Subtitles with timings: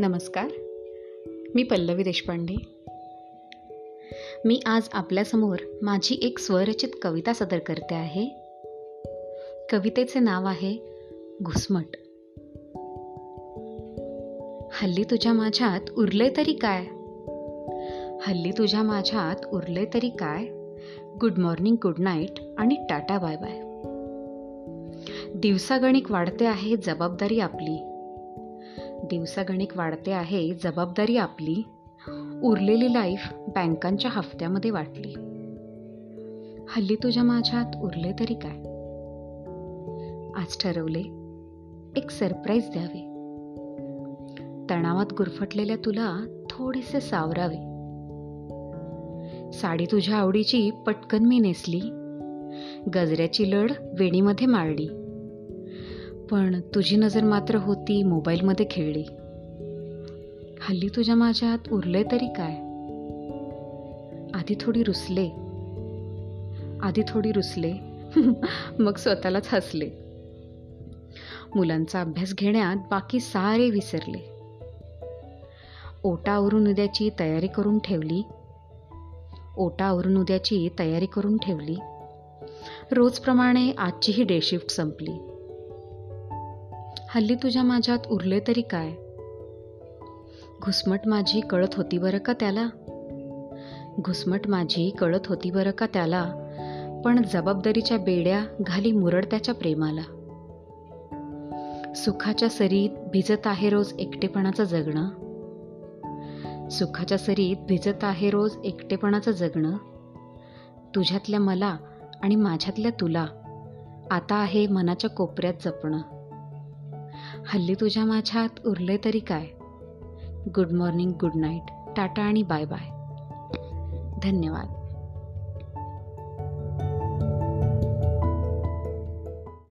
[0.00, 0.48] नमस्कार.
[1.54, 2.54] मी पल्लवी देशपांडे.
[4.44, 8.28] मी आज आपल्यासमोर माझी एक स्वरचित कविता सादर करते आहे.
[9.70, 10.78] कवितेचे नाव आहे
[11.42, 11.96] घुसमट.
[14.72, 16.80] हल्ली तुझ्या माझ्यात उरले तरी काय?
[18.26, 20.44] हल्ली तुझ्या माझ्यात उरले तरी काय?
[21.20, 23.60] गुड मॉर्निंग गुड नाईट आणि टाटा बाय बाय.
[25.34, 27.86] दिवसागणिक वाढते आहे जबाबदारी आपली.
[29.04, 31.62] दिवसागणिक वाढते आहे जबाबदारी आपली.
[32.42, 35.14] उरलेली लाईफ बँकांच्या हफ्त्यामध्ये वाटली.
[36.68, 38.58] हल्ली तुझ्या माझ्यात उरले तरी काय?
[40.40, 41.02] आज ठरवले
[41.96, 43.06] एक सरप्राईज द्यावे.
[44.70, 47.70] तणावात गुरफटलेल्या तुला थोडेसे सावरावे.
[49.52, 51.80] साडी तुझ्या आवडीची पटकन मी नेसली.
[52.94, 54.88] गजऱ्याची लढ वेणीमध्ये मारली
[56.30, 59.02] पण तुझी नजर मात्र होती मोबाईलमध्ये खेळली.
[60.60, 62.52] हल्ली तुझ्या माझ्यात उरले तरी काय?
[64.34, 65.26] आधी थोडी रुसले.
[66.82, 67.72] आधी थोडी रुसले.
[68.78, 69.90] मग स्वतःलाच हसले.
[71.54, 74.30] मुलांचा अभ्यास घेण्यात बाकी सारे विसरले.
[76.04, 78.22] ओटावरून उद्याची तयारी करून ठेवली.
[79.56, 81.76] ओटावरून उद्याची तयारी करून ठेवली.
[82.92, 85.36] रोजप्रमाणे आजचीही डे शिफ्ट संपली.
[87.14, 88.90] हल्ली तुझ्या माझ्यात उरले तरी काय?
[90.62, 92.68] घुसमट माझी कळत होती बरं का त्याला?
[94.00, 96.24] घुसमट माझी कळत होती बरं का त्याला?
[97.04, 100.00] पण जबाबदारीच्या बेड्या घाली मुरड त्याच्या प्रेमाला.
[101.96, 105.08] सुखाच्या सरीत भिजत आहे रोज एकटेपणाचं जगणं?
[106.68, 109.76] सुखाच्या सरीत भिजत आहे रोज एकटेपणाचं जगणं?
[110.94, 111.76] तुझ्यातल्या मला
[112.22, 113.26] आणि माझ्यातल्या तुला
[114.10, 116.19] आता आहे मनाच्या कोपऱ्यात जपणं.
[117.48, 119.46] हल्ली तुझ्या माझ्यात उरले तरी काय?
[120.56, 122.90] Good morning good night tata आणि बाय बाय.
[124.22, 124.79] धन्यवाद.